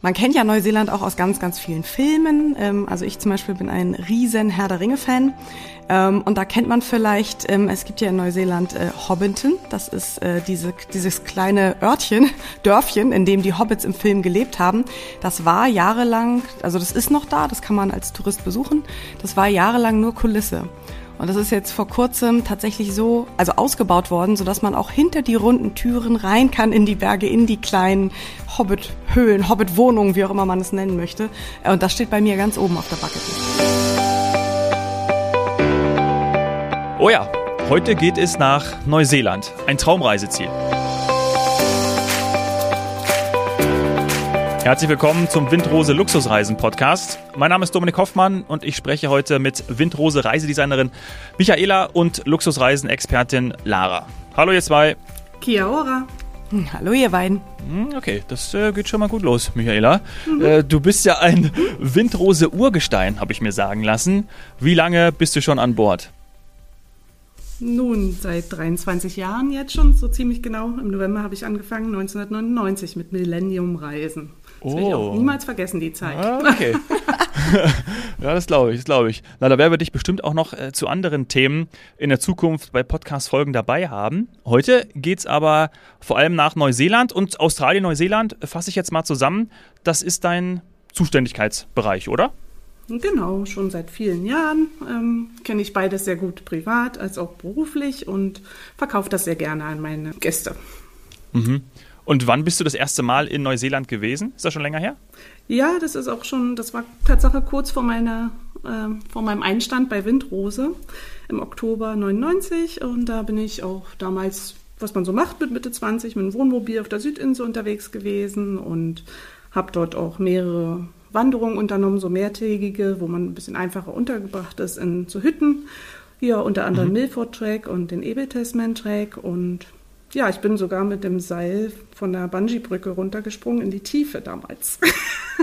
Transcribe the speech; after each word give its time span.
Man 0.00 0.14
kennt 0.14 0.36
ja 0.36 0.44
Neuseeland 0.44 0.90
auch 0.90 1.02
aus 1.02 1.16
ganz, 1.16 1.40
ganz 1.40 1.58
vielen 1.58 1.82
Filmen. 1.82 2.54
Ähm, 2.58 2.88
also 2.88 3.04
ich 3.04 3.18
zum 3.18 3.32
Beispiel 3.32 3.56
bin 3.56 3.68
ein 3.68 3.94
riesen 3.94 4.48
Herr 4.48 4.68
der 4.68 4.78
Ringe-Fan. 4.78 5.34
Ähm, 5.88 6.22
und 6.24 6.38
da 6.38 6.44
kennt 6.44 6.68
man 6.68 6.82
vielleicht, 6.82 7.50
ähm, 7.50 7.68
es 7.68 7.84
gibt 7.84 8.00
ja 8.00 8.10
in 8.10 8.16
Neuseeland 8.16 8.74
äh, 8.74 8.90
Hobbiton. 9.08 9.54
Das 9.70 9.88
ist 9.88 10.22
äh, 10.22 10.40
diese, 10.46 10.72
dieses 10.92 11.24
kleine 11.24 11.74
Örtchen, 11.82 12.30
Dörfchen, 12.62 13.10
in 13.10 13.24
dem 13.24 13.42
die 13.42 13.54
Hobbits 13.54 13.84
im 13.84 13.92
Film 13.92 14.22
gelebt 14.22 14.60
haben. 14.60 14.84
Das 15.20 15.44
war 15.44 15.66
jahrelang, 15.66 16.42
also 16.62 16.78
das 16.78 16.92
ist 16.92 17.10
noch 17.10 17.24
da, 17.24 17.48
das 17.48 17.60
kann 17.60 17.74
man 17.74 17.90
als 17.90 18.12
Tourist 18.12 18.44
besuchen. 18.44 18.84
Das 19.20 19.36
war 19.36 19.48
jahrelang 19.48 20.00
nur 20.00 20.14
Kulisse. 20.14 20.68
Und 21.18 21.28
das 21.28 21.36
ist 21.36 21.50
jetzt 21.50 21.72
vor 21.72 21.88
kurzem 21.88 22.44
tatsächlich 22.44 22.94
so, 22.94 23.26
also 23.36 23.52
ausgebaut 23.56 24.10
worden, 24.10 24.36
sodass 24.36 24.62
man 24.62 24.74
auch 24.74 24.90
hinter 24.90 25.22
die 25.22 25.34
runden 25.34 25.74
Türen 25.74 26.14
rein 26.14 26.52
kann 26.52 26.72
in 26.72 26.86
die 26.86 26.94
Berge, 26.94 27.26
in 27.26 27.46
die 27.46 27.56
kleinen 27.56 28.12
Hobbit-Höhlen, 28.56 29.48
Hobbit-Wohnungen, 29.48 30.14
wie 30.14 30.24
auch 30.24 30.30
immer 30.30 30.46
man 30.46 30.60
es 30.60 30.72
nennen 30.72 30.96
möchte. 30.96 31.28
Äh, 31.64 31.72
und 31.72 31.82
das 31.82 31.92
steht 31.92 32.10
bei 32.10 32.20
mir 32.20 32.36
ganz 32.36 32.56
oben 32.56 32.78
auf 32.78 32.88
der 32.88 32.96
Bucketlist. 32.96 33.40
Oh 37.00 37.10
ja, 37.10 37.30
heute 37.68 37.96
geht 37.96 38.16
es 38.16 38.38
nach 38.38 38.64
Neuseeland, 38.86 39.52
ein 39.66 39.76
Traumreiseziel. 39.76 40.48
Herzlich 44.68 44.90
willkommen 44.90 45.30
zum 45.30 45.50
Windrose 45.50 45.94
Luxusreisen 45.94 46.58
Podcast. 46.58 47.18
Mein 47.34 47.48
Name 47.48 47.64
ist 47.64 47.74
Dominik 47.74 47.96
Hoffmann 47.96 48.42
und 48.42 48.64
ich 48.64 48.76
spreche 48.76 49.08
heute 49.08 49.38
mit 49.38 49.64
Windrose 49.66 50.26
Reisedesignerin 50.26 50.90
Michaela 51.38 51.86
und 51.86 52.20
Luxusreisen-Expertin 52.26 53.54
Lara. 53.64 54.06
Hallo 54.36 54.52
ihr 54.52 54.60
zwei. 54.60 54.98
Kia 55.40 55.66
ora. 55.66 56.06
Hm, 56.50 56.70
hallo 56.70 56.92
ihr 56.92 57.08
beiden. 57.08 57.40
Hm, 57.66 57.94
okay, 57.96 58.22
das 58.28 58.52
äh, 58.52 58.72
geht 58.72 58.90
schon 58.90 59.00
mal 59.00 59.08
gut 59.08 59.22
los, 59.22 59.52
Michaela. 59.54 60.02
Mhm. 60.26 60.44
Äh, 60.44 60.64
du 60.64 60.80
bist 60.80 61.06
ja 61.06 61.18
ein 61.18 61.50
Windrose 61.78 62.50
Urgestein, 62.50 63.20
habe 63.20 63.32
ich 63.32 63.40
mir 63.40 63.52
sagen 63.52 63.82
lassen. 63.82 64.28
Wie 64.60 64.74
lange 64.74 65.12
bist 65.12 65.34
du 65.34 65.40
schon 65.40 65.58
an 65.58 65.76
Bord? 65.76 66.12
Nun, 67.60 68.12
seit 68.12 68.52
23 68.52 69.16
Jahren 69.16 69.50
jetzt 69.50 69.72
schon, 69.72 69.92
so 69.92 70.06
ziemlich 70.06 70.42
genau. 70.42 70.66
Im 70.66 70.90
November 70.90 71.24
habe 71.24 71.34
ich 71.34 71.44
angefangen, 71.44 71.86
1999 71.86 72.94
mit 72.94 73.12
Millennium 73.12 73.74
Reisen. 73.74 74.30
Das 74.62 74.72
oh. 74.72 74.76
will 74.76 74.86
ich 74.86 74.94
auch 74.94 75.12
oh. 75.12 75.16
niemals 75.16 75.44
vergessen, 75.44 75.80
die 75.80 75.92
Zeit. 75.92 76.16
Ah, 76.16 76.38
okay. 76.38 76.76
ja, 78.22 78.34
das 78.34 78.46
glaube 78.46 78.70
ich, 78.70 78.78
das 78.78 78.84
glaube 78.84 79.10
ich. 79.10 79.24
Na, 79.40 79.48
da 79.48 79.58
werden 79.58 79.72
wir 79.72 79.78
dich 79.78 79.90
bestimmt 79.90 80.22
auch 80.22 80.34
noch 80.34 80.52
äh, 80.52 80.70
zu 80.72 80.86
anderen 80.86 81.26
Themen 81.26 81.68
in 81.96 82.10
der 82.10 82.20
Zukunft 82.20 82.70
bei 82.70 82.84
Podcast-Folgen 82.84 83.52
dabei 83.52 83.88
haben. 83.88 84.28
Heute 84.44 84.86
geht 84.94 85.18
es 85.18 85.26
aber 85.26 85.70
vor 86.00 86.16
allem 86.16 86.36
nach 86.36 86.54
Neuseeland 86.54 87.12
und 87.12 87.40
Australien, 87.40 87.82
Neuseeland, 87.82 88.36
fasse 88.44 88.70
ich 88.70 88.76
jetzt 88.76 88.92
mal 88.92 89.02
zusammen. 89.02 89.50
Das 89.82 90.02
ist 90.02 90.22
dein 90.22 90.62
Zuständigkeitsbereich, 90.92 92.08
oder? 92.08 92.32
Genau, 92.88 93.44
schon 93.44 93.70
seit 93.70 93.90
vielen 93.90 94.24
Jahren 94.24 94.68
ähm, 94.88 95.30
kenne 95.44 95.60
ich 95.60 95.74
beides 95.74 96.06
sehr 96.06 96.16
gut 96.16 96.46
privat 96.46 96.96
als 96.96 97.18
auch 97.18 97.34
beruflich 97.34 98.08
und 98.08 98.40
verkaufe 98.78 99.10
das 99.10 99.24
sehr 99.24 99.36
gerne 99.36 99.64
an 99.64 99.80
meine 99.80 100.12
Gäste. 100.12 100.56
Mhm. 101.32 101.62
Und 102.06 102.26
wann 102.26 102.44
bist 102.44 102.58
du 102.58 102.64
das 102.64 102.72
erste 102.72 103.02
Mal 103.02 103.26
in 103.26 103.42
Neuseeland 103.42 103.86
gewesen? 103.86 104.32
Ist 104.34 104.46
das 104.46 104.54
schon 104.54 104.62
länger 104.62 104.78
her? 104.78 104.96
Ja, 105.46 105.78
das 105.78 105.94
ist 105.94 106.08
auch 106.08 106.24
schon, 106.24 106.56
das 106.56 106.72
war 106.72 106.84
Tatsache 107.04 107.42
kurz 107.42 107.70
vor 107.70 107.82
meiner, 107.82 108.30
äh, 108.64 108.88
vor 109.12 109.20
meinem 109.20 109.42
Einstand 109.42 109.90
bei 109.90 110.06
Windrose 110.06 110.70
im 111.28 111.40
Oktober 111.40 111.94
99 111.94 112.80
und 112.80 113.04
da 113.04 113.20
bin 113.20 113.36
ich 113.36 113.62
auch 113.62 113.84
damals, 113.98 114.54
was 114.78 114.94
man 114.94 115.04
so 115.04 115.12
macht 115.12 115.40
mit 115.40 115.50
Mitte 115.50 115.70
20, 115.70 116.16
mit 116.16 116.22
einem 116.22 116.32
Wohnmobil 116.32 116.80
auf 116.80 116.88
der 116.88 117.00
Südinsel 117.00 117.44
unterwegs 117.44 117.90
gewesen 117.90 118.56
und 118.56 119.04
habe 119.50 119.72
dort 119.72 119.94
auch 119.94 120.18
mehrere 120.18 120.88
Wanderungen 121.12 121.58
unternommen, 121.58 121.98
so 121.98 122.08
mehrtägige, 122.08 123.00
wo 123.00 123.06
man 123.06 123.26
ein 123.26 123.34
bisschen 123.34 123.56
einfacher 123.56 123.92
untergebracht 123.92 124.60
ist 124.60 124.78
in 124.78 125.08
so 125.08 125.22
Hütten. 125.22 125.68
Hier 126.20 126.42
unter 126.42 126.64
anderem 126.64 126.88
mhm. 126.88 126.94
Milford 126.94 127.34
Track 127.34 127.68
und 127.68 127.90
den 127.90 128.02
Ebel 128.02 128.26
Tasman 128.26 128.74
Track 128.74 129.16
und 129.16 129.66
ja, 130.14 130.30
ich 130.30 130.38
bin 130.38 130.56
sogar 130.56 130.84
mit 130.84 131.04
dem 131.04 131.20
Seil 131.20 131.70
von 131.94 132.14
der 132.14 132.28
Bungee-Brücke 132.28 132.90
runtergesprungen 132.90 133.60
in 133.60 133.70
die 133.70 133.80
Tiefe 133.80 134.22
damals. 134.22 134.78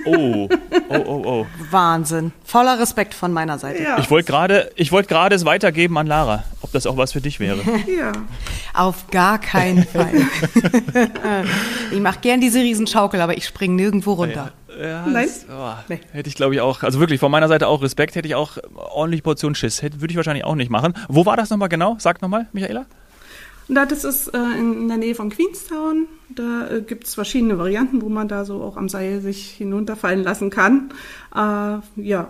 Oh, 0.05 0.49
oh, 0.89 1.03
oh, 1.05 1.21
oh. 1.23 1.45
Wahnsinn. 1.69 2.31
Voller 2.43 2.79
Respekt 2.79 3.13
von 3.13 3.31
meiner 3.31 3.59
Seite. 3.59 3.83
Ja. 3.83 3.99
Ich 3.99 4.09
wollte 4.09 4.27
gerade 4.27 4.71
wollt 4.89 5.31
es 5.31 5.45
weitergeben 5.45 5.97
an 5.99 6.07
Lara, 6.07 6.43
ob 6.61 6.71
das 6.71 6.87
auch 6.87 6.97
was 6.97 7.11
für 7.13 7.21
dich 7.21 7.39
wäre. 7.39 7.59
Ja. 7.85 8.11
Auf 8.73 9.07
gar 9.11 9.39
keinen 9.39 9.85
Fall. 9.85 10.11
ich 11.91 11.99
mache 11.99 12.19
gern 12.21 12.41
diese 12.41 12.59
Riesenschaukel, 12.59 13.21
aber 13.21 13.37
ich 13.37 13.45
springe 13.45 13.75
nirgendwo 13.75 14.13
runter. 14.13 14.35
Ja, 14.35 14.45
ja 14.45 14.64
Nein? 14.77 15.13
Das, 15.13 15.45
oh, 15.49 15.73
nee. 15.87 15.99
Hätte 16.11 16.29
ich, 16.29 16.35
glaube 16.35 16.55
ich, 16.55 16.61
auch, 16.61 16.83
also 16.83 16.99
wirklich 16.99 17.19
von 17.19 17.31
meiner 17.31 17.47
Seite 17.47 17.67
auch 17.67 17.81
Respekt, 17.81 18.15
hätte 18.15 18.27
ich 18.27 18.35
auch 18.35 18.57
ordentlich 18.75 19.23
Portion 19.23 19.55
Schiss. 19.55 19.81
Hätte, 19.81 20.01
würde 20.01 20.11
ich 20.11 20.17
wahrscheinlich 20.17 20.45
auch 20.45 20.55
nicht 20.55 20.69
machen. 20.69 20.93
Wo 21.07 21.25
war 21.25 21.37
das 21.37 21.49
nochmal 21.49 21.69
genau? 21.69 21.95
Sag 21.99 22.21
nochmal, 22.21 22.47
Michaela. 22.53 22.85
Das 23.67 24.03
ist 24.03 24.27
äh, 24.27 24.37
in 24.37 24.87
der 24.87 24.97
Nähe 24.97 25.15
von 25.15 25.29
Queenstown. 25.29 26.07
Da 26.29 26.67
äh, 26.69 26.81
gibt 26.81 27.05
es 27.05 27.15
verschiedene 27.15 27.57
Varianten, 27.57 28.01
wo 28.01 28.09
man 28.09 28.27
da 28.27 28.45
so 28.45 28.61
auch 28.61 28.77
am 28.77 28.89
Seil 28.89 29.21
sich 29.21 29.49
hinunterfallen 29.51 30.23
lassen 30.23 30.51
kann. 30.51 30.91
Äh, 31.33 31.79
ja, 31.95 32.27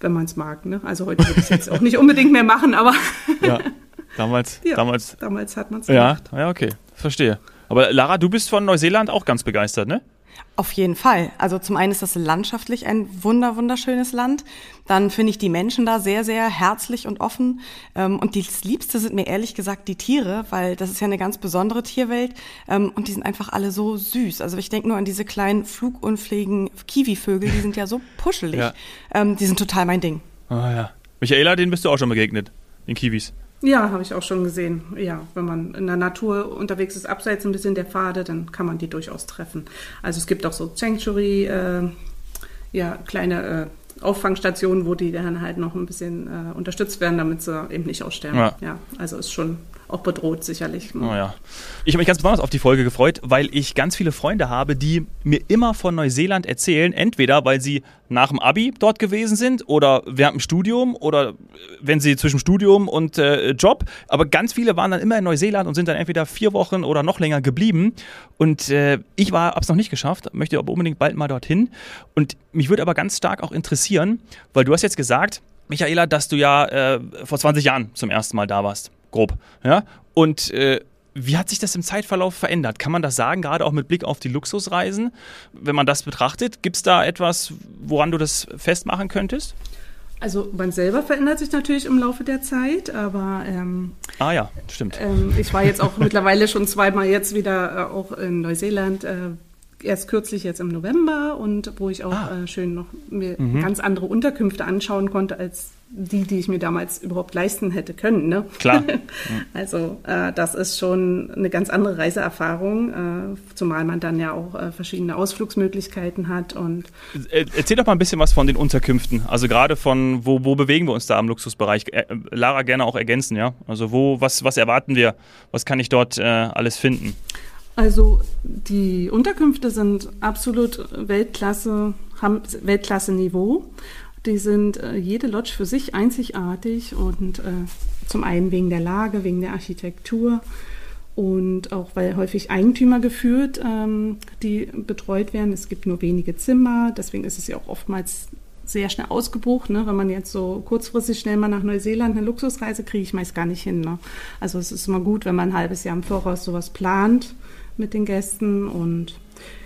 wenn 0.00 0.12
man 0.12 0.24
es 0.24 0.36
mag. 0.36 0.64
Ne? 0.64 0.80
Also 0.84 1.06
heute 1.06 1.26
würde 1.26 1.40
ich 1.40 1.44
es 1.44 1.48
jetzt 1.48 1.70
auch 1.70 1.80
nicht 1.80 1.98
unbedingt 1.98 2.30
mehr 2.30 2.44
machen, 2.44 2.74
aber. 2.74 2.94
ja, 3.42 3.58
damals. 4.16 4.60
Ja, 4.62 4.76
damals, 4.76 5.16
damals 5.18 5.56
hat 5.56 5.70
man 5.72 5.80
es 5.80 5.88
ja, 5.88 6.14
gemacht. 6.14 6.30
Ja, 6.32 6.48
okay, 6.48 6.68
verstehe. 6.94 7.40
Aber 7.68 7.92
Lara, 7.92 8.16
du 8.16 8.28
bist 8.28 8.48
von 8.48 8.64
Neuseeland 8.64 9.10
auch 9.10 9.24
ganz 9.24 9.42
begeistert, 9.42 9.88
ne? 9.88 10.00
Auf 10.58 10.72
jeden 10.72 10.96
Fall. 10.96 11.30
Also 11.36 11.58
zum 11.58 11.76
einen 11.76 11.92
ist 11.92 12.00
das 12.00 12.14
landschaftlich 12.14 12.86
ein 12.86 13.22
wunder 13.22 13.56
wunderschönes 13.56 14.12
Land. 14.12 14.42
Dann 14.86 15.10
finde 15.10 15.30
ich 15.30 15.36
die 15.36 15.50
Menschen 15.50 15.84
da 15.84 16.00
sehr, 16.00 16.24
sehr 16.24 16.48
herzlich 16.48 17.06
und 17.06 17.20
offen. 17.20 17.60
Ähm, 17.94 18.18
und 18.18 18.36
das 18.36 18.64
Liebste 18.64 18.98
sind 18.98 19.14
mir 19.14 19.26
ehrlich 19.26 19.54
gesagt 19.54 19.86
die 19.86 19.96
Tiere, 19.96 20.46
weil 20.48 20.74
das 20.74 20.90
ist 20.90 21.00
ja 21.00 21.06
eine 21.06 21.18
ganz 21.18 21.36
besondere 21.36 21.82
Tierwelt. 21.82 22.32
Ähm, 22.68 22.90
und 22.94 23.08
die 23.08 23.12
sind 23.12 23.22
einfach 23.22 23.50
alle 23.50 23.70
so 23.70 23.98
süß. 23.98 24.40
Also 24.40 24.56
ich 24.56 24.70
denke 24.70 24.88
nur 24.88 24.96
an 24.96 25.04
diese 25.04 25.26
kleinen 25.26 25.66
flugunfähigen 25.66 26.70
Kiwivögel, 26.88 27.50
die 27.50 27.60
sind 27.60 27.76
ja 27.76 27.86
so 27.86 28.00
puschelig. 28.16 28.60
Ja. 28.60 28.72
Ähm, 29.12 29.36
die 29.36 29.44
sind 29.44 29.58
total 29.58 29.84
mein 29.84 30.00
Ding. 30.00 30.22
Ah 30.48 30.72
ja. 30.72 30.90
Michaela, 31.20 31.54
den 31.56 31.70
bist 31.70 31.84
du 31.84 31.90
auch 31.90 31.98
schon 31.98 32.08
begegnet, 32.08 32.50
den 32.86 32.94
Kiwis. 32.94 33.34
Ja, 33.62 33.90
habe 33.90 34.02
ich 34.02 34.12
auch 34.12 34.22
schon 34.22 34.44
gesehen. 34.44 34.82
Ja, 34.96 35.22
wenn 35.34 35.44
man 35.44 35.74
in 35.74 35.86
der 35.86 35.96
Natur 35.96 36.56
unterwegs 36.56 36.94
ist, 36.94 37.06
abseits 37.06 37.44
ein 37.44 37.52
bisschen 37.52 37.74
der 37.74 37.86
Pfade, 37.86 38.22
dann 38.22 38.52
kann 38.52 38.66
man 38.66 38.78
die 38.78 38.88
durchaus 38.88 39.26
treffen. 39.26 39.64
Also 40.02 40.18
es 40.18 40.26
gibt 40.26 40.44
auch 40.44 40.52
so 40.52 40.72
Sanctuary, 40.74 41.46
äh, 41.46 41.88
ja, 42.72 42.98
kleine 43.06 43.70
äh, 44.00 44.02
Auffangstationen, 44.04 44.84
wo 44.84 44.94
die 44.94 45.10
dann 45.10 45.40
halt 45.40 45.56
noch 45.56 45.74
ein 45.74 45.86
bisschen 45.86 46.26
äh, 46.26 46.52
unterstützt 46.54 47.00
werden, 47.00 47.16
damit 47.16 47.42
sie 47.42 47.66
eben 47.70 47.84
nicht 47.84 48.02
aussterben. 48.02 48.38
Ja. 48.38 48.56
ja, 48.60 48.78
also 48.98 49.16
ist 49.16 49.32
schon 49.32 49.58
auch 49.88 50.00
bedroht, 50.00 50.42
sicherlich. 50.42 50.94
Oh 50.94 50.98
ja. 51.00 51.34
Ich 51.84 51.94
habe 51.94 51.98
mich 51.98 52.06
ganz 52.06 52.18
besonders 52.18 52.40
auf 52.40 52.50
die 52.50 52.58
Folge 52.58 52.82
gefreut, 52.82 53.20
weil 53.22 53.48
ich 53.52 53.74
ganz 53.74 53.94
viele 53.94 54.10
Freunde 54.10 54.48
habe, 54.48 54.74
die 54.74 55.06
mir 55.22 55.40
immer 55.48 55.74
von 55.74 55.94
Neuseeland 55.94 56.46
erzählen, 56.46 56.92
entweder 56.92 57.44
weil 57.44 57.60
sie 57.60 57.82
nach 58.08 58.28
dem 58.28 58.40
Abi 58.40 58.74
dort 58.76 58.98
gewesen 58.98 59.36
sind 59.36 59.68
oder 59.68 60.02
während 60.06 60.36
dem 60.36 60.40
Studium 60.40 60.96
oder 60.96 61.34
wenn 61.80 62.00
sie 62.00 62.16
zwischen 62.16 62.40
Studium 62.40 62.88
und 62.88 63.18
äh, 63.18 63.50
Job. 63.50 63.84
Aber 64.08 64.26
ganz 64.26 64.52
viele 64.52 64.76
waren 64.76 64.90
dann 64.90 65.00
immer 65.00 65.18
in 65.18 65.24
Neuseeland 65.24 65.68
und 65.68 65.74
sind 65.74 65.86
dann 65.86 65.96
entweder 65.96 66.26
vier 66.26 66.52
Wochen 66.52 66.82
oder 66.82 67.02
noch 67.02 67.20
länger 67.20 67.40
geblieben. 67.40 67.94
Und 68.38 68.68
äh, 68.70 68.98
ich 69.14 69.32
habe 69.32 69.60
es 69.60 69.68
noch 69.68 69.76
nicht 69.76 69.90
geschafft, 69.90 70.32
möchte 70.32 70.58
aber 70.58 70.72
unbedingt 70.72 70.98
bald 70.98 71.16
mal 71.16 71.28
dorthin. 71.28 71.70
Und 72.14 72.36
mich 72.52 72.68
würde 72.68 72.82
aber 72.82 72.94
ganz 72.94 73.16
stark 73.16 73.42
auch 73.42 73.52
interessieren, 73.52 74.20
weil 74.52 74.64
du 74.64 74.72
hast 74.72 74.82
jetzt 74.82 74.96
gesagt, 74.96 75.42
Michaela, 75.68 76.06
dass 76.06 76.28
du 76.28 76.36
ja 76.36 76.64
äh, 76.66 77.00
vor 77.24 77.38
20 77.38 77.64
Jahren 77.64 77.90
zum 77.94 78.10
ersten 78.10 78.36
Mal 78.36 78.46
da 78.46 78.62
warst 78.64 78.90
grob. 79.10 79.34
Ja? 79.64 79.84
Und 80.14 80.50
äh, 80.52 80.80
wie 81.14 81.38
hat 81.38 81.48
sich 81.48 81.58
das 81.58 81.74
im 81.74 81.82
Zeitverlauf 81.82 82.34
verändert? 82.34 82.78
Kann 82.78 82.92
man 82.92 83.02
das 83.02 83.16
sagen, 83.16 83.40
gerade 83.40 83.64
auch 83.64 83.72
mit 83.72 83.88
Blick 83.88 84.04
auf 84.04 84.20
die 84.20 84.28
Luxusreisen? 84.28 85.12
Wenn 85.52 85.74
man 85.74 85.86
das 85.86 86.02
betrachtet, 86.02 86.62
gibt 86.62 86.76
es 86.76 86.82
da 86.82 87.04
etwas, 87.04 87.54
woran 87.80 88.10
du 88.10 88.18
das 88.18 88.46
festmachen 88.56 89.08
könntest? 89.08 89.54
Also 90.20 90.50
man 90.56 90.72
selber 90.72 91.02
verändert 91.02 91.38
sich 91.38 91.52
natürlich 91.52 91.84
im 91.84 91.98
Laufe 91.98 92.24
der 92.24 92.40
Zeit, 92.40 92.94
aber 92.94 93.44
ähm, 93.46 93.92
ah 94.18 94.32
ja, 94.32 94.50
stimmt. 94.70 94.98
Ähm, 95.00 95.34
ich 95.38 95.52
war 95.52 95.62
jetzt 95.62 95.82
auch 95.82 95.96
mittlerweile 95.98 96.48
schon 96.48 96.66
zweimal 96.66 97.06
jetzt 97.06 97.34
wieder 97.34 97.76
äh, 97.76 97.92
auch 97.92 98.12
in 98.12 98.40
Neuseeland. 98.40 99.04
Äh, 99.04 99.30
erst 99.82 100.08
kürzlich 100.08 100.42
jetzt 100.42 100.60
im 100.60 100.68
November 100.68 101.36
und 101.36 101.72
wo 101.78 101.90
ich 101.90 102.04
auch 102.04 102.12
ah. 102.12 102.42
äh, 102.42 102.46
schön 102.46 102.74
noch 102.74 102.86
mir 103.10 103.36
mhm. 103.38 103.60
ganz 103.60 103.78
andere 103.78 104.06
Unterkünfte 104.06 104.64
anschauen 104.64 105.10
konnte 105.10 105.38
als 105.38 105.70
die, 105.88 106.24
die 106.24 106.38
ich 106.38 106.48
mir 106.48 106.58
damals 106.58 106.98
überhaupt 106.98 107.34
leisten 107.34 107.70
hätte 107.70 107.94
können. 107.94 108.28
Ne? 108.28 108.44
Klar. 108.58 108.82
also 109.54 109.98
äh, 110.04 110.32
das 110.32 110.54
ist 110.54 110.78
schon 110.78 111.30
eine 111.30 111.48
ganz 111.48 111.70
andere 111.70 111.96
Reiseerfahrung, 111.96 113.34
äh, 113.34 113.54
zumal 113.54 113.84
man 113.84 114.00
dann 114.00 114.18
ja 114.18 114.32
auch 114.32 114.54
äh, 114.54 114.72
verschiedene 114.72 115.16
Ausflugsmöglichkeiten 115.16 116.28
hat. 116.28 116.54
Und 116.54 116.86
äh, 117.30 117.46
Erzähl 117.56 117.76
doch 117.76 117.86
mal 117.86 117.92
ein 117.92 117.98
bisschen 117.98 118.18
was 118.18 118.32
von 118.32 118.46
den 118.46 118.56
Unterkünften. 118.56 119.22
Also 119.26 119.46
gerade 119.48 119.76
von, 119.76 120.26
wo, 120.26 120.44
wo 120.44 120.56
bewegen 120.56 120.86
wir 120.86 120.92
uns 120.92 121.06
da 121.06 121.18
im 121.18 121.28
Luxusbereich? 121.28 121.84
Lara 122.30 122.62
gerne 122.62 122.84
auch 122.84 122.96
ergänzen, 122.96 123.36
ja? 123.36 123.54
Also 123.66 123.92
wo, 123.92 124.20
was, 124.20 124.42
was 124.42 124.56
erwarten 124.56 124.96
wir? 124.96 125.14
Was 125.52 125.64
kann 125.64 125.78
ich 125.78 125.88
dort 125.88 126.18
äh, 126.18 126.22
alles 126.22 126.76
finden? 126.76 127.14
Also 127.76 128.22
die 128.42 129.10
Unterkünfte 129.10 129.70
sind 129.70 130.08
absolut 130.20 130.88
Weltklasse, 131.08 131.92
haben 132.20 132.40
Weltklasse-Niveau. 132.62 133.66
Die 134.26 134.38
sind 134.38 134.76
äh, 134.78 134.96
jede 134.96 135.28
Lodge 135.28 135.52
für 135.56 135.64
sich 135.64 135.94
einzigartig 135.94 136.94
und 136.94 137.38
äh, 137.38 137.42
zum 138.06 138.24
einen 138.24 138.50
wegen 138.50 138.70
der 138.70 138.80
Lage, 138.80 139.24
wegen 139.24 139.40
der 139.40 139.52
Architektur 139.52 140.40
und 141.14 141.72
auch 141.72 141.90
weil 141.94 142.16
häufig 142.16 142.50
Eigentümer 142.50 143.00
geführt, 143.00 143.60
ähm, 143.64 144.18
die 144.42 144.66
betreut 144.66 145.32
werden. 145.32 145.52
Es 145.52 145.68
gibt 145.68 145.86
nur 145.86 146.02
wenige 146.02 146.36
Zimmer, 146.36 146.92
deswegen 146.96 147.24
ist 147.24 147.38
es 147.38 147.46
ja 147.46 147.56
auch 147.56 147.68
oftmals 147.68 148.28
sehr 148.66 148.90
schnell 148.90 149.06
ausgebucht. 149.08 149.70
Ne? 149.70 149.86
Wenn 149.86 149.94
man 149.94 150.10
jetzt 150.10 150.32
so 150.32 150.62
kurzfristig 150.66 151.20
schnell 151.20 151.36
mal 151.36 151.48
nach 151.48 151.62
Neuseeland 151.62 152.16
eine 152.16 152.26
Luxusreise 152.26 152.82
kriege 152.82 153.02
ich 153.02 153.14
meist 153.14 153.34
gar 153.34 153.46
nicht 153.46 153.62
hin. 153.62 153.80
Ne? 153.80 153.98
Also 154.40 154.58
es 154.58 154.72
ist 154.72 154.88
immer 154.88 155.00
gut, 155.00 155.24
wenn 155.24 155.36
man 155.36 155.50
ein 155.50 155.56
halbes 155.56 155.84
Jahr 155.84 155.96
im 155.96 156.02
Voraus 156.02 156.44
sowas 156.44 156.70
plant 156.70 157.34
mit 157.76 157.94
den 157.94 158.04
Gästen 158.04 158.66
und 158.66 159.18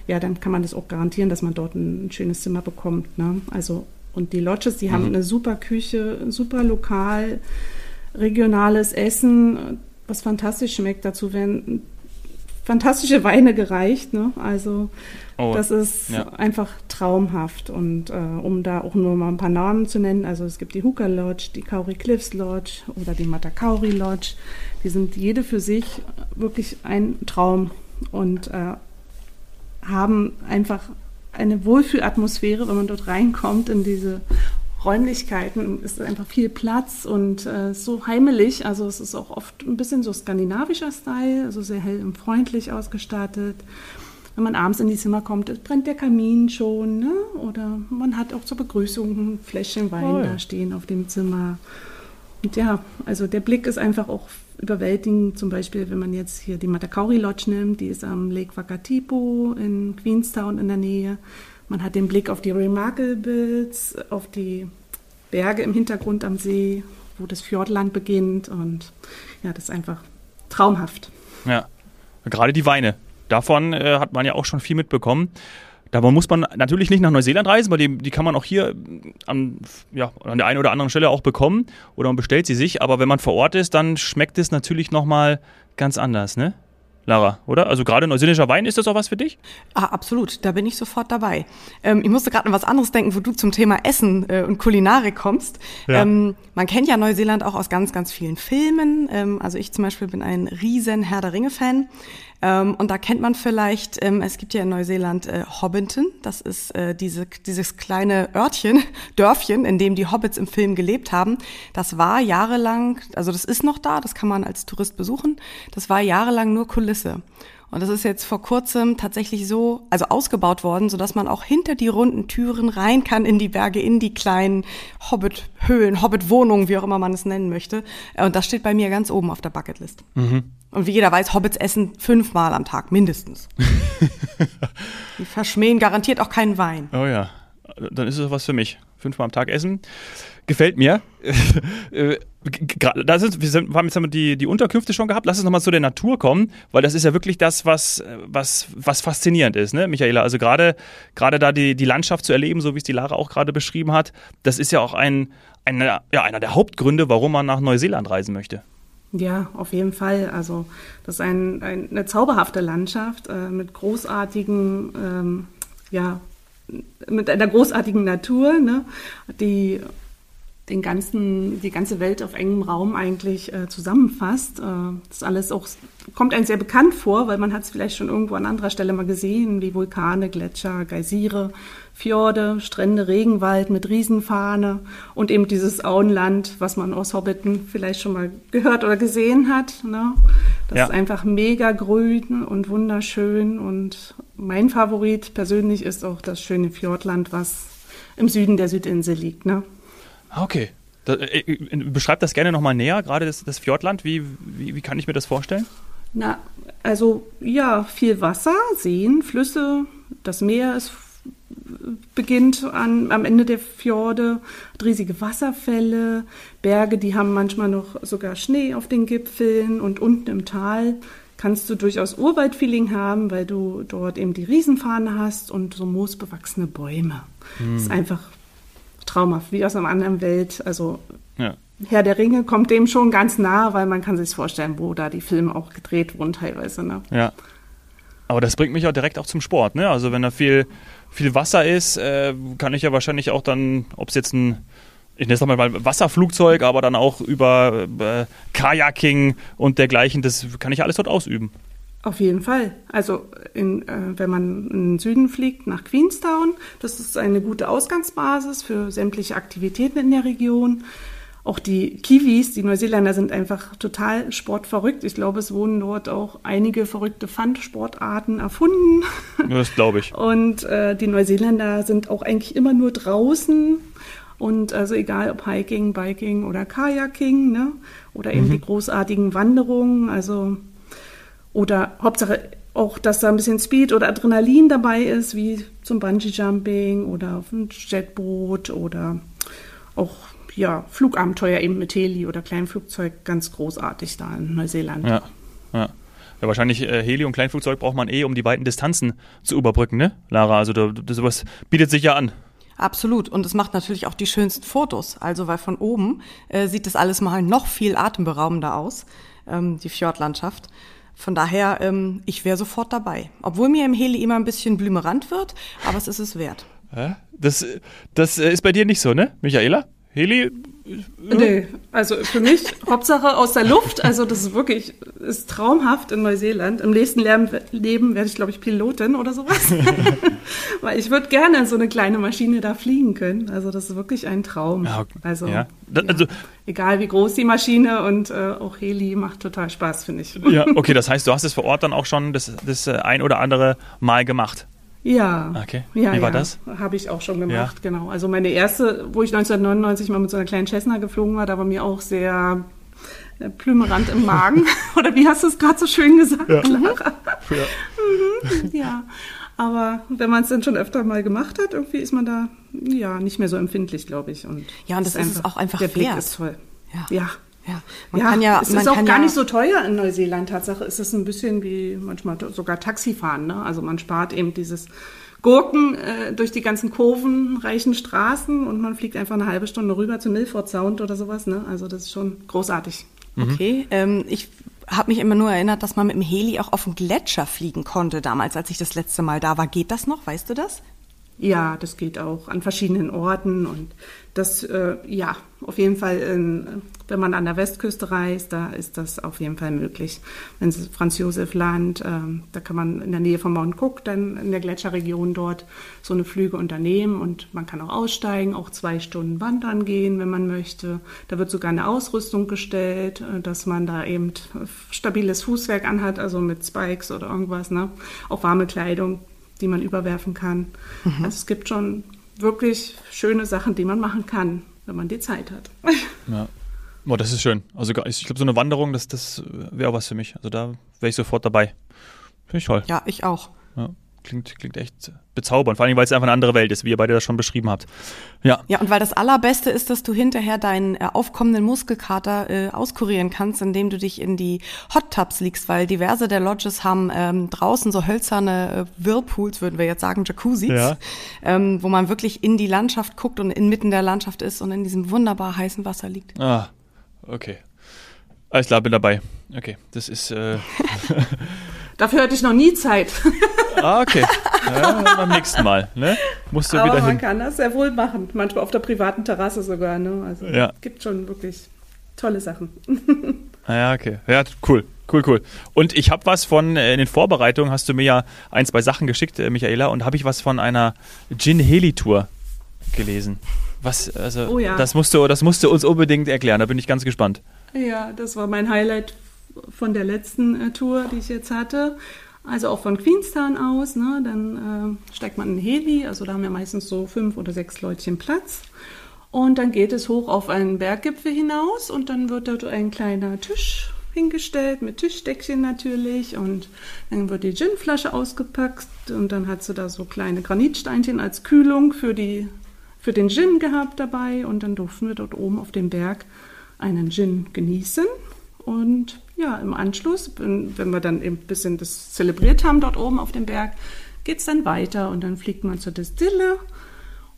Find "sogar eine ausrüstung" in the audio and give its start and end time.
411.50-412.48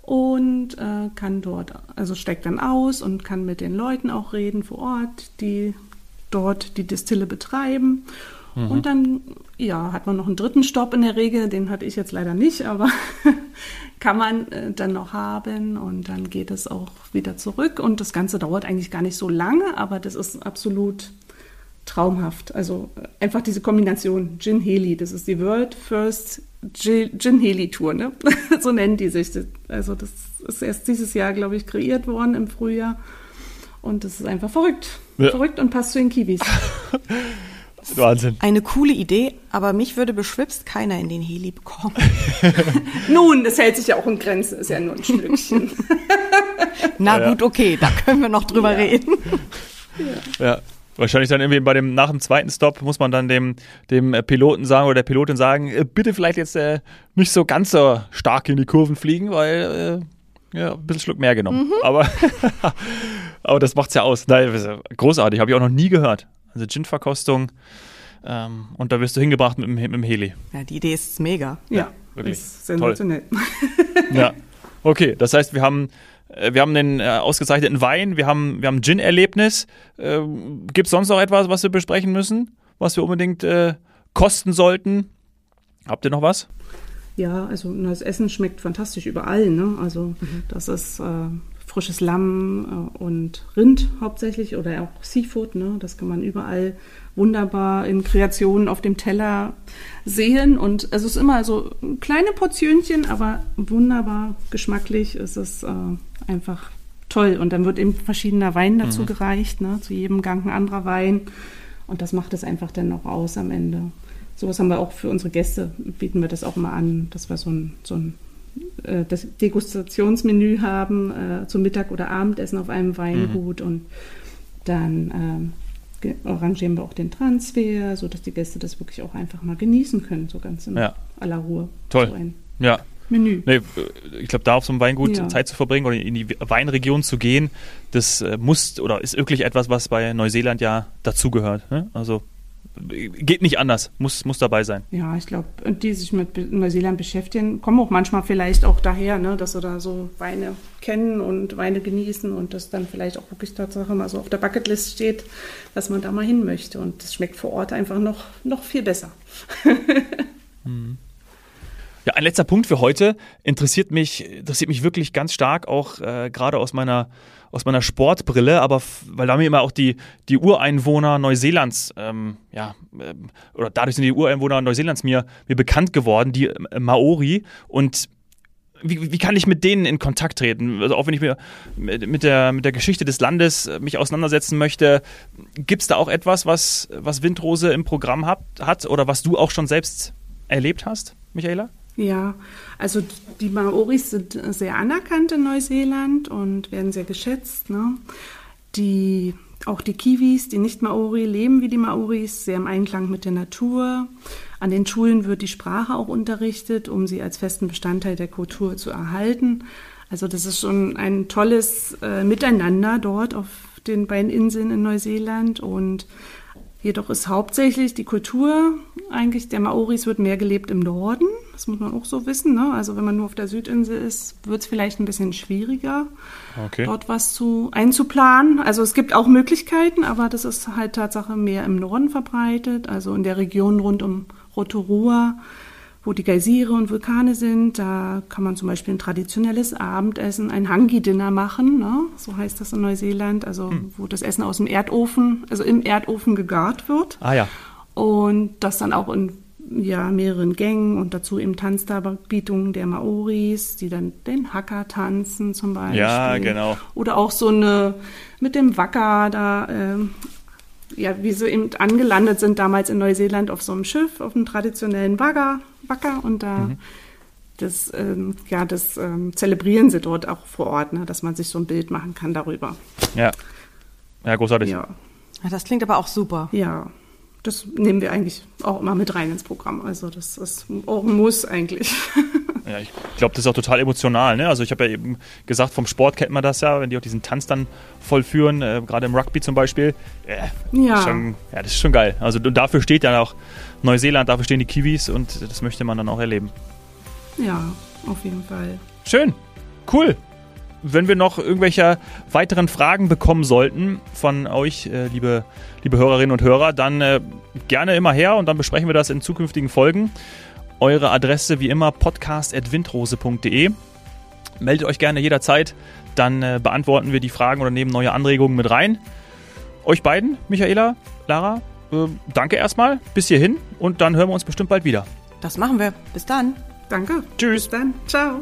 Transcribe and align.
und 0.02 0.76
äh, 0.78 1.11
kann 1.14 1.42
dort, 1.42 1.73
also 1.94 2.14
steigt 2.14 2.44
dann 2.44 2.59
aus 2.59 3.02
und 3.02 3.25
kann 3.25 3.44
mit 3.44 3.61
den 3.61 3.75
Leuten 3.75 4.11
auch 4.11 4.32
reden 4.32 4.64
vor 4.64 4.78
Ort, 4.78 5.30
die 5.40 5.75
dort 6.30 6.76
die 6.76 6.87
Distille 6.87 7.26
betreiben. 7.26 8.04
Mhm. 8.54 8.71
Und 8.71 8.87
dann, 8.87 9.21
ja, 9.56 9.92
hat 9.92 10.06
man 10.06 10.16
noch 10.16 10.26
einen 10.26 10.37
dritten 10.37 10.64
Stopp 10.64 10.92
in 10.92 11.02
der 11.02 11.16
Regel, 11.16 11.49
den 11.49 11.71
hatte 11.71 11.85
ich 11.85 11.97
jetzt 11.97 12.12
leider 12.12 12.35
nicht, 12.35 12.66
aber 12.66 12.88
kann 14.00 14.18
man 14.18 14.50
äh, 14.50 14.73
dann 14.73 14.92
noch 14.92 15.12
haben 15.12 15.76
und 15.76 16.09
dann 16.09 16.28
geht 16.28 16.50
es 16.50 16.66
auch 16.66 16.88
wieder 17.12 17.37
zurück 17.37 17.78
und 17.78 18.00
das 18.00 18.12
Ganze 18.12 18.38
dauert 18.38 18.64
eigentlich 18.64 18.90
gar 18.90 19.02
nicht 19.02 19.16
so 19.16 19.28
lange, 19.28 19.78
aber 19.78 20.00
das 20.00 20.16
ist 20.16 20.44
absolut 20.44 21.12
traumhaft. 21.85 22.55
Also 22.55 22.91
äh, 22.97 23.09
einfach 23.25 23.41
diese 23.41 23.61
Kombination 23.61 24.39
Gin 24.39 24.61
Heli, 24.61 24.97
das 24.97 25.12
ist 25.12 25.29
die 25.29 25.41
World 25.41 25.75
First 25.75 26.43
Gin 26.73 27.41
Heli 27.41 27.71
Tour, 27.71 27.95
ne? 27.95 28.12
so 28.61 28.73
nennen 28.73 28.97
die 28.97 29.09
sich. 29.09 29.31
Also 29.69 29.95
das 29.95 30.11
ist 30.47 30.62
erst 30.62 30.87
dieses 30.89 31.15
Jahr, 31.15 31.33
glaube 31.33 31.57
ich, 31.57 31.67
kreiert 31.67 32.07
worden 32.07 32.35
im 32.35 32.47
Frühjahr. 32.47 32.99
Und 33.81 34.05
das 34.05 34.21
ist 34.21 34.27
einfach 34.27 34.51
verrückt. 34.51 35.01
Ja. 35.19 35.31
Verrückt 35.31 35.59
und 35.59 35.71
passt 35.71 35.93
zu 35.93 35.99
den 35.99 36.09
Kiwis. 36.09 36.41
Wahnsinn. 37.97 38.37
Eine 38.39 38.62
coole 38.62 38.93
Idee, 38.93 39.35
aber 39.51 39.73
mich 39.73 39.97
würde 39.97 40.12
beschwipst 40.12 40.67
keiner 40.67 41.01
in 41.01 41.09
den 41.09 41.21
Heli 41.21 41.51
bekommen. 41.51 41.97
Nun, 43.09 43.43
das 43.43 43.59
hält 43.59 43.77
sich 43.77 43.89
ja 43.89 43.97
auch 43.97 44.07
in 44.07 44.21
Grenzen, 44.21 44.61
ist 44.61 44.71
ja 44.71 44.79
nur 44.79 44.95
ein 44.95 45.03
Stückchen. 45.03 45.69
Na 46.99 47.21
ja, 47.21 47.31
gut, 47.31 47.43
okay, 47.43 47.77
da 47.81 47.91
können 48.05 48.23
wir 48.23 48.29
noch 48.29 48.45
drüber 48.45 48.71
ja. 48.71 48.79
reden. 48.79 49.17
Ja. 50.39 50.61
Wahrscheinlich 50.97 51.31
dann 51.31 51.41
irgendwie 51.41 51.61
bei 51.61 51.73
dem, 51.73 51.95
nach 51.95 52.11
dem 52.11 52.21
zweiten 52.21 52.51
Stop 52.51 52.83
muss 52.83 52.99
man 52.99 53.11
dann 53.11 53.29
dem, 53.29 53.57
dem 53.91 54.15
Piloten 54.27 54.65
sagen 54.65 54.87
oder 54.87 54.97
der 54.97 55.03
Pilotin 55.05 55.37
sagen, 55.37 55.69
äh, 55.69 55.85
bitte 55.85 56.13
vielleicht 56.13 56.37
jetzt 56.37 56.55
äh, 56.55 56.81
nicht 57.15 57.33
so 57.33 57.45
ganz 57.45 57.71
so 57.71 58.01
stark 58.11 58.49
in 58.49 58.57
die 58.57 58.67
Kurven 58.67 58.97
fliegen, 58.97 59.31
weil 59.31 60.03
äh, 60.53 60.59
ja, 60.59 60.75
ein 60.75 60.87
bisschen 60.87 61.01
Schluck 61.01 61.19
mehr 61.19 61.35
genommen. 61.35 61.69
Mhm. 61.69 61.73
Aber, 61.83 62.07
aber 63.43 63.59
das 63.59 63.75
macht's 63.75 63.95
ja 63.95 64.03
aus. 64.03 64.27
Nein, 64.29 64.51
großartig, 64.97 65.41
habe 65.41 65.51
ich 65.51 65.55
auch 65.55 65.61
noch 65.61 65.71
nie 65.71 65.89
gehört. 65.89 66.27
Also 66.55 66.67
Gin-Verkostung 66.67 67.51
ähm, 68.25 68.69
und 68.77 68.93
da 68.93 69.01
wirst 69.01 69.17
du 69.17 69.21
hingebracht 69.21 69.59
mit, 69.59 69.69
mit, 69.69 69.93
dem 69.93 70.03
Heli. 70.03 70.35
Ja, 70.53 70.65
die 70.65 70.77
Idee 70.77 70.95
ist 70.95 71.19
mega. 71.21 71.59
Ja, 71.69 71.77
ja 71.77 71.93
wirklich. 72.15 72.39
Ist 72.39 72.67
sensationell. 72.67 73.23
ja, 74.13 74.33
okay, 74.83 75.17
das 75.17 75.35
heißt, 75.35 75.55
wir 75.55 75.63
haben 75.63 75.85
äh, 75.85 75.89
wir 76.53 76.61
haben 76.61 76.75
den 76.75 77.01
äh, 77.01 77.09
ausgezeichneten 77.09 77.81
Wein, 77.81 78.17
wir 78.17 78.27
haben, 78.27 78.62
wir 78.62 78.69
haben 78.69 78.77
ein 78.77 78.83
Gin-Erlebnis. 78.83 79.67
Äh, 79.99 80.21
Gibt 80.73 80.87
es 80.87 80.91
sonst 80.91 81.09
noch 81.09 81.21
etwas, 81.21 81.49
was 81.49 81.62
wir 81.62 81.71
besprechen 81.71 82.12
müssen, 82.12 82.57
was 82.79 82.97
wir 82.97 83.05
unbedingt 83.05 83.45
äh, 83.45 83.75
kosten 84.15 84.53
sollten? 84.53 85.11
Habt 85.87 86.05
ihr 86.05 86.11
noch 86.11 86.23
was? 86.23 86.49
Ja, 87.17 87.47
also 87.47 87.73
das 87.85 88.01
Essen 88.01 88.29
schmeckt 88.29 88.61
fantastisch 88.61 89.07
überall. 89.07 89.51
Ne? 89.51 89.77
Also 89.81 90.15
mhm. 90.21 90.45
das 90.49 90.69
ist 90.69 91.01
äh, 91.01 91.05
frisches 91.67 92.01
Lamm 92.01 92.91
äh, 92.95 92.99
und 92.99 93.45
Rind 93.57 93.89
hauptsächlich 94.01 94.57
oder 94.57 94.83
auch 94.83 95.05
Seafood. 95.05 95.55
Ne? 95.55 95.77
Das 95.79 95.97
kann 95.97 96.09
man 96.09 96.23
überall 96.23 96.77
wunderbar 97.15 97.87
in 97.87 98.05
Kreationen 98.05 98.69
auf 98.69 98.81
dem 98.81 98.97
Teller 98.97 99.53
sehen. 100.05 100.57
Und 100.57 100.89
es 100.93 101.03
ist 101.03 101.17
immer 101.17 101.45
so 101.45 101.71
kleine 102.01 102.33
Portionchen, 102.33 103.07
aber 103.07 103.43
wunderbar 103.57 104.35
geschmacklich. 104.51 105.17
Es 105.17 105.37
ist 105.37 105.65
äh, 105.65 105.97
einfach 106.26 106.71
toll. 107.09 107.37
Und 107.41 107.52
dann 107.52 107.64
wird 107.64 107.79
eben 107.79 107.95
verschiedener 107.95 108.55
Wein 108.55 108.79
dazu 108.79 109.02
mhm. 109.02 109.07
gereicht, 109.07 109.61
ne? 109.61 109.79
zu 109.81 109.95
jedem 109.95 110.23
Gang 110.23 110.47
ein 110.47 110.50
anderer 110.50 110.85
Wein. 110.85 111.23
Und 111.87 112.02
das 112.02 112.12
macht 112.12 112.33
es 112.35 112.45
einfach 112.45 112.71
dann 112.71 112.88
noch 112.88 113.05
aus 113.05 113.37
am 113.37 113.50
Ende. 113.50 113.83
Sowas 114.37 114.59
haben 114.59 114.69
wir 114.69 114.79
auch 114.79 114.93
für 114.93 115.11
unsere 115.11 115.31
Gäste, 115.31 115.73
bieten 115.79 116.21
wir 116.21 116.29
das 116.29 116.43
auch 116.43 116.57
mal 116.57 116.73
an, 116.73 117.09
dass 117.11 117.29
wir 117.29 117.37
so 117.37 117.50
ein, 117.50 117.75
so 117.83 117.97
ein 117.97 118.14
äh, 118.85 119.05
das 119.07 119.26
Degustationsmenü 119.41 120.59
haben, 120.61 121.11
äh, 121.11 121.47
zum 121.49 121.62
Mittag 121.62 121.91
oder 121.91 122.11
Abendessen 122.11 122.59
auf 122.59 122.71
einem 122.71 122.97
Weingut. 122.97 123.61
Mhm. 123.61 123.67
Und 123.67 123.83
dann 124.64 125.52
äh, 126.02 126.14
arrangieren 126.25 126.76
wir 126.76 126.83
auch 126.83 126.93
den 126.93 127.11
Transfer, 127.11 127.97
sodass 127.97 128.23
die 128.23 128.33
Gäste 128.33 128.59
das 128.59 128.81
wirklich 128.81 129.02
auch 129.02 129.14
einfach 129.14 129.43
mal 129.43 129.57
genießen 129.57 130.02
können, 130.02 130.29
so 130.29 130.38
ganz 130.38 130.67
in 130.67 130.76
ja. 130.76 130.95
aller 131.21 131.38
Ruhe. 131.38 131.69
Toll. 131.91 132.09
So 132.09 132.64
ja, 132.64 132.81
Menü. 133.12 133.42
Nee, 133.47 133.61
ich 134.21 134.28
glaube, 134.28 134.45
da 134.45 134.54
auf 134.54 134.64
so 134.64 134.73
einem 134.73 134.81
Weingut 134.81 135.16
ja. 135.16 135.28
Zeit 135.28 135.47
zu 135.47 135.54
verbringen 135.54 135.87
oder 135.87 135.97
in 135.97 136.14
die 136.14 136.26
Weinregion 136.40 137.02
zu 137.02 137.19
gehen, 137.19 137.50
das 137.92 138.23
äh, 138.23 138.37
muss 138.38 138.81
oder 138.81 139.00
ist 139.00 139.16
wirklich 139.16 139.45
etwas, 139.45 139.69
was 139.69 139.88
bei 139.88 140.12
Neuseeland 140.12 140.61
ja 140.61 140.87
dazugehört. 141.02 141.71
Ne? 141.71 141.88
Also 141.92 142.23
geht 142.81 143.42
nicht 143.42 143.59
anders, 143.59 143.90
muss, 143.99 144.25
muss 144.25 144.38
dabei 144.38 144.64
sein. 144.64 144.83
Ja, 144.90 145.16
ich 145.16 145.26
glaube, 145.26 145.47
die 145.66 145.92
sich 145.92 146.12
mit 146.12 146.52
Neuseeland 146.52 146.97
beschäftigen, 146.97 147.61
kommen 147.61 147.78
auch 147.81 147.90
manchmal 147.90 148.23
vielleicht 148.23 148.64
auch 148.64 148.81
daher, 148.81 149.19
ne, 149.19 149.37
dass 149.37 149.52
sie 149.52 149.61
da 149.61 149.78
so 149.78 150.09
Weine 150.19 150.57
kennen 150.81 151.21
und 151.21 151.57
Weine 151.57 151.81
genießen 151.81 152.33
und 152.33 152.54
das 152.54 152.71
dann 152.71 152.87
vielleicht 152.87 153.19
auch 153.19 153.31
wirklich 153.31 153.54
Tatsache 153.54 153.95
mal 153.95 154.09
so 154.09 154.19
auf 154.19 154.31
der 154.31 154.38
Bucketlist 154.38 154.92
steht, 154.92 155.25
dass 155.75 155.90
man 155.90 156.00
da 156.00 156.11
mal 156.12 156.25
hin 156.25 156.45
möchte. 156.45 156.81
Und 156.81 157.02
das 157.02 157.12
schmeckt 157.12 157.37
vor 157.37 157.52
Ort 157.52 157.73
einfach 157.73 157.99
noch, 157.99 158.25
noch 158.42 158.62
viel 158.62 158.83
besser. 158.83 159.12
hm. 160.64 160.97
Ja, 162.04 162.14
ein 162.14 162.25
letzter 162.25 162.44
Punkt 162.44 162.66
für 162.66 162.80
heute 162.80 163.16
interessiert 163.44 163.92
mich, 163.92 164.28
interessiert 164.28 164.68
mich 164.68 164.82
wirklich 164.82 165.12
ganz 165.12 165.32
stark, 165.32 165.68
auch 165.68 166.00
äh, 166.00 166.30
gerade 166.30 166.59
aus 166.59 166.73
meiner, 166.73 167.09
aus 167.52 167.64
meiner 167.64 167.80
Sportbrille, 167.80 168.60
aber 168.60 168.82
weil 169.06 169.28
da 169.28 169.36
mir 169.36 169.47
immer 169.47 169.60
auch 169.60 169.71
die, 169.71 169.97
die 170.28 170.36
Ureinwohner 170.36 171.21
Neuseelands, 171.21 171.95
ähm, 171.97 172.38
ja, 172.50 172.75
äh, 172.99 173.15
oder 173.54 173.71
dadurch 173.71 173.95
sind 173.95 174.04
die 174.04 174.12
Ureinwohner 174.12 174.60
Neuseelands 174.62 175.04
mir, 175.04 175.26
mir 175.47 175.54
bekannt 175.54 175.93
geworden, 175.93 176.32
die 176.32 176.49
äh, 176.49 176.80
Maori. 176.80 177.45
Und 177.69 178.08
wie, 178.82 179.12
wie 179.12 179.19
kann 179.19 179.36
ich 179.36 179.47
mit 179.47 179.62
denen 179.62 179.84
in 179.84 180.00
Kontakt 180.00 180.38
treten? 180.38 180.82
Also 180.82 180.97
auch 180.97 181.06
wenn 181.06 181.15
ich 181.15 181.21
mir 181.21 181.36
mit 181.76 182.25
der, 182.25 182.52
mit 182.52 182.65
der 182.65 182.73
Geschichte 182.73 183.04
des 183.04 183.21
Landes 183.21 183.67
äh, 183.67 183.78
mich 183.78 183.97
auseinandersetzen 183.97 184.58
möchte, 184.58 185.02
gibt 185.54 185.82
es 185.82 185.88
da 185.88 185.95
auch 185.95 186.08
etwas, 186.08 186.47
was, 186.47 186.88
was 186.91 187.23
Windrose 187.23 187.73
im 187.73 187.84
Programm 187.84 188.26
hat, 188.26 188.41
hat 188.60 188.86
oder 188.86 189.06
was 189.06 189.23
du 189.23 189.38
auch 189.38 189.52
schon 189.52 189.69
selbst 189.69 190.15
erlebt 190.49 190.84
hast, 190.84 191.15
Michaela? 191.32 191.71
Ja, 191.97 192.35
also 192.78 193.02
die 193.41 193.50
Maoris 193.50 194.11
sind 194.11 194.39
sehr 194.50 194.76
anerkannt 194.76 195.33
in 195.33 195.45
Neuseeland 195.45 196.28
und 196.28 196.73
werden 196.73 196.93
sehr 196.93 197.05
geschätzt. 197.05 197.69
Ne? 197.69 197.99
Die, 198.76 199.35
auch 199.67 199.83
die 199.83 199.93
Kiwis, 199.93 200.49
die 200.49 200.59
Nicht-Maori, 200.59 201.26
leben 201.26 201.61
wie 201.61 201.69
die 201.69 201.76
Maoris, 201.76 202.47
sehr 202.47 202.57
im 202.57 202.67
Einklang 202.67 203.11
mit 203.11 203.26
der 203.26 203.33
Natur. 203.33 204.09
An 204.59 204.71
den 204.71 204.87
Schulen 204.87 205.26
wird 205.26 205.43
die 205.43 205.49
Sprache 205.49 205.95
auch 205.95 206.09
unterrichtet, 206.09 206.89
um 206.89 207.07
sie 207.07 207.21
als 207.21 207.37
festen 207.37 207.69
Bestandteil 207.69 208.17
der 208.17 208.28
Kultur 208.28 208.76
zu 208.78 208.91
erhalten. 208.91 209.65
Also 210.09 210.28
das 210.28 210.47
ist 210.47 210.61
schon 210.61 210.97
ein 210.97 211.28
tolles 211.28 211.97
äh, 212.00 212.25
Miteinander 212.25 212.99
dort 212.99 213.35
auf 213.35 213.49
den 213.87 214.07
beiden 214.07 214.31
Inseln 214.31 214.71
in 214.71 214.83
Neuseeland 214.83 215.61
und 215.61 216.07
Jedoch 216.82 217.10
ist 217.10 217.28
hauptsächlich 217.28 217.95
die 217.95 218.04
Kultur 218.04 218.75
eigentlich 219.10 219.49
der 219.49 219.60
Maoris 219.60 220.06
wird 220.06 220.18
mehr 220.18 220.36
gelebt 220.36 220.71
im 220.71 220.80
Norden. 220.80 221.26
Das 221.52 221.68
muss 221.68 221.78
man 221.78 221.95
auch 221.95 222.04
so 222.04 222.26
wissen. 222.26 222.54
Ne? 222.54 222.73
Also 222.75 222.97
wenn 222.97 223.04
man 223.04 223.16
nur 223.16 223.26
auf 223.26 223.36
der 223.36 223.47
Südinsel 223.47 223.97
ist, 223.97 224.36
wird 224.47 224.62
es 224.62 224.66
vielleicht 224.66 224.99
ein 224.99 225.04
bisschen 225.04 225.32
schwieriger, 225.32 226.06
okay. 226.66 226.86
dort 226.86 227.08
was 227.08 227.34
zu 227.34 227.68
einzuplanen. 227.73 228.58
Also 228.58 228.82
es 228.82 228.95
gibt 228.95 229.14
auch 229.14 229.28
Möglichkeiten, 229.28 230.02
aber 230.02 230.28
das 230.28 230.45
ist 230.45 230.75
halt 230.75 230.95
Tatsache 230.95 231.36
mehr 231.36 231.64
im 231.64 231.76
Norden 231.76 232.08
verbreitet, 232.08 232.88
also 232.88 233.14
in 233.14 233.23
der 233.23 233.36
Region 233.36 233.78
rund 233.78 234.02
um 234.02 234.26
Rotorua 234.56 235.38
wo 236.04 236.12
die 236.12 236.25
Geysire 236.25 236.73
und 236.73 236.91
Vulkane 236.91 237.34
sind. 237.34 237.78
Da 237.78 238.23
kann 238.28 238.45
man 238.45 238.56
zum 238.56 238.69
Beispiel 238.69 238.95
ein 238.95 238.99
traditionelles 238.99 239.75
Abendessen, 239.75 240.50
ein 240.50 240.69
Hangi-Dinner 240.69 241.30
machen, 241.30 241.78
ne? 241.78 242.04
so 242.17 242.36
heißt 242.36 242.60
das 242.60 242.73
in 242.73 242.80
Neuseeland, 242.80 243.47
also 243.47 243.71
hm. 243.71 243.93
wo 243.97 244.06
das 244.06 244.23
Essen 244.23 244.43
aus 244.43 244.56
dem 244.56 244.67
Erdofen, 244.67 245.45
also 245.50 245.62
im 245.62 245.82
Erdofen 245.82 246.34
gegart 246.34 246.88
wird. 246.88 247.19
Ah 247.21 247.34
ja. 247.34 247.49
Und 247.95 248.54
das 248.60 248.78
dann 248.78 248.93
auch 248.93 249.08
in 249.10 249.32
ja, 249.71 250.10
mehreren 250.10 250.54
Gängen 250.54 250.99
und 250.99 251.15
dazu 251.15 251.38
eben 251.38 251.56
Tanzdarbietungen 251.56 252.73
der 252.73 252.86
Maoris, 252.86 253.76
die 253.76 253.88
dann 253.88 254.12
den 254.26 254.52
Hacker 254.52 254.88
tanzen 254.88 255.54
zum 255.54 255.75
Beispiel. 255.75 256.00
Ja, 256.00 256.38
genau. 256.38 256.76
Oder 256.95 257.17
auch 257.17 257.30
so 257.30 257.49
eine 257.49 257.95
mit 258.41 258.54
dem 258.54 258.76
Wacker 258.76 259.30
da, 259.30 259.67
äh, 259.67 259.99
ja, 260.97 261.23
wie 261.23 261.33
sie 261.33 261.49
eben 261.49 261.71
angelandet 261.78 262.41
sind 262.41 262.59
damals 262.59 262.91
in 262.91 262.99
Neuseeland 262.99 263.50
auf 263.50 263.63
so 263.63 263.73
einem 263.73 263.85
Schiff, 263.85 264.21
auf 264.21 264.35
einem 264.35 264.47
traditionellen 264.47 265.17
Bagger, 265.17 265.61
Wacker 265.89 266.21
und 266.23 266.43
da 266.43 266.59
mhm. 266.59 266.78
das, 267.57 267.93
ähm, 267.95 268.37
ja, 268.49 268.65
das 268.65 268.97
ähm, 268.97 269.37
zelebrieren 269.37 269.91
sie 269.91 270.00
dort 270.00 270.28
auch 270.28 270.47
vor 270.47 270.67
Ort, 270.69 270.93
ne, 270.93 271.05
dass 271.07 271.23
man 271.23 271.35
sich 271.35 271.49
so 271.49 271.59
ein 271.59 271.67
Bild 271.67 271.91
machen 271.91 272.15
kann 272.15 272.35
darüber. 272.35 272.76
Ja. 273.15 273.31
Ja, 274.25 274.37
großartig. 274.37 274.71
Ja. 274.71 274.89
Das 275.50 275.65
klingt 275.65 275.83
aber 275.83 275.97
auch 275.97 276.07
super. 276.07 276.49
Ja. 276.52 276.91
Das 277.43 277.67
nehmen 277.76 278.00
wir 278.00 278.13
eigentlich 278.13 278.45
auch 278.63 278.81
immer 278.81 278.95
mit 278.95 279.17
rein 279.17 279.33
ins 279.33 279.43
Programm. 279.43 279.85
Also 279.85 280.11
das 280.11 280.39
ist 280.39 280.67
auch 280.87 281.02
ein 281.02 281.17
Muss 281.17 281.45
eigentlich. 281.45 281.93
Ja, 282.67 282.79
ich 282.79 282.91
glaube, 283.17 283.35
das 283.35 283.41
ist 283.41 283.47
auch 283.49 283.55
total 283.55 283.81
emotional. 283.81 284.37
Ne? 284.37 284.49
Also 284.49 284.63
ich 284.63 284.71
habe 284.71 284.85
ja 284.85 284.91
eben 284.91 285.19
gesagt, 285.47 285.73
vom 285.75 285.87
Sport 285.87 286.17
kennt 286.17 286.31
man 286.31 286.43
das 286.43 286.61
ja, 286.61 286.81
wenn 286.81 286.91
die 286.91 286.97
auch 286.97 287.03
diesen 287.03 287.23
Tanz 287.23 287.47
dann 287.47 287.67
vollführen, 288.01 288.63
äh, 288.63 288.83
gerade 288.87 289.07
im 289.07 289.15
Rugby 289.15 289.41
zum 289.41 289.55
Beispiel. 289.55 289.95
Äh, 290.27 290.49
ja. 290.73 291.03
Schon, 291.03 291.35
ja, 291.53 291.63
das 291.63 291.73
ist 291.73 291.81
schon 291.81 291.93
geil. 291.93 292.15
Also 292.21 292.39
dafür 292.39 292.81
steht 292.81 293.03
ja 293.03 293.21
auch 293.21 293.35
Neuseeland, 293.83 294.29
dafür 294.29 294.45
stehen 294.45 294.61
die 294.61 294.65
Kiwis 294.65 295.09
und 295.09 295.43
das 295.43 295.61
möchte 295.63 295.83
man 295.83 295.99
dann 295.99 296.09
auch 296.09 296.21
erleben. 296.21 296.51
Ja, 297.37 297.73
auf 298.07 298.23
jeden 298.25 298.45
Fall. 298.45 298.79
Schön, 299.05 299.35
cool. 299.93 300.17
Wenn 300.85 301.07
wir 301.07 301.15
noch 301.15 301.39
irgendwelche 301.39 301.99
weiteren 302.31 302.67
Fragen 302.67 303.09
bekommen 303.09 303.45
sollten 303.45 304.01
von 304.15 304.47
euch, 304.47 304.87
äh, 304.87 305.07
liebe, 305.09 305.45
liebe 305.83 305.97
Hörerinnen 305.97 306.33
und 306.33 306.43
Hörer, 306.43 306.73
dann 306.73 307.01
äh, 307.01 307.21
gerne 307.69 307.95
immer 307.95 308.13
her 308.13 308.37
und 308.37 308.47
dann 308.47 308.57
besprechen 308.57 308.89
wir 308.89 308.95
das 308.95 309.11
in 309.11 309.21
zukünftigen 309.21 309.69
Folgen. 309.69 310.11
Eure 310.82 311.12
Adresse 311.12 311.60
wie 311.60 311.68
immer 311.68 311.92
podcast.windrose.de. 311.92 313.71
Meldet 314.58 314.88
euch 314.88 314.99
gerne 314.99 315.21
jederzeit, 315.21 315.76
dann 316.16 316.42
äh, 316.42 316.58
beantworten 316.60 317.12
wir 317.12 317.21
die 317.21 317.28
Fragen 317.28 317.60
oder 317.60 317.71
nehmen 317.71 317.92
neue 317.92 318.10
Anregungen 318.10 318.56
mit 318.56 318.68
rein. 318.68 318.99
Euch 319.84 320.02
beiden, 320.02 320.38
Michaela, 320.49 320.97
Lara, 321.28 321.62
äh, 321.92 322.08
danke 322.34 322.56
erstmal 322.56 322.99
bis 323.14 323.28
hierhin 323.28 323.58
und 323.78 324.00
dann 324.00 324.16
hören 324.16 324.28
wir 324.28 324.34
uns 324.34 324.42
bestimmt 324.42 324.71
bald 324.71 324.82
wieder. 324.82 325.06
Das 325.40 325.56
machen 325.56 325.78
wir. 325.78 325.95
Bis 326.14 326.26
dann. 326.26 326.56
Danke. 326.88 327.23
Tschüss. 327.38 327.68
Bis 327.68 327.71
dann. 327.71 327.95
Ciao. 328.08 328.40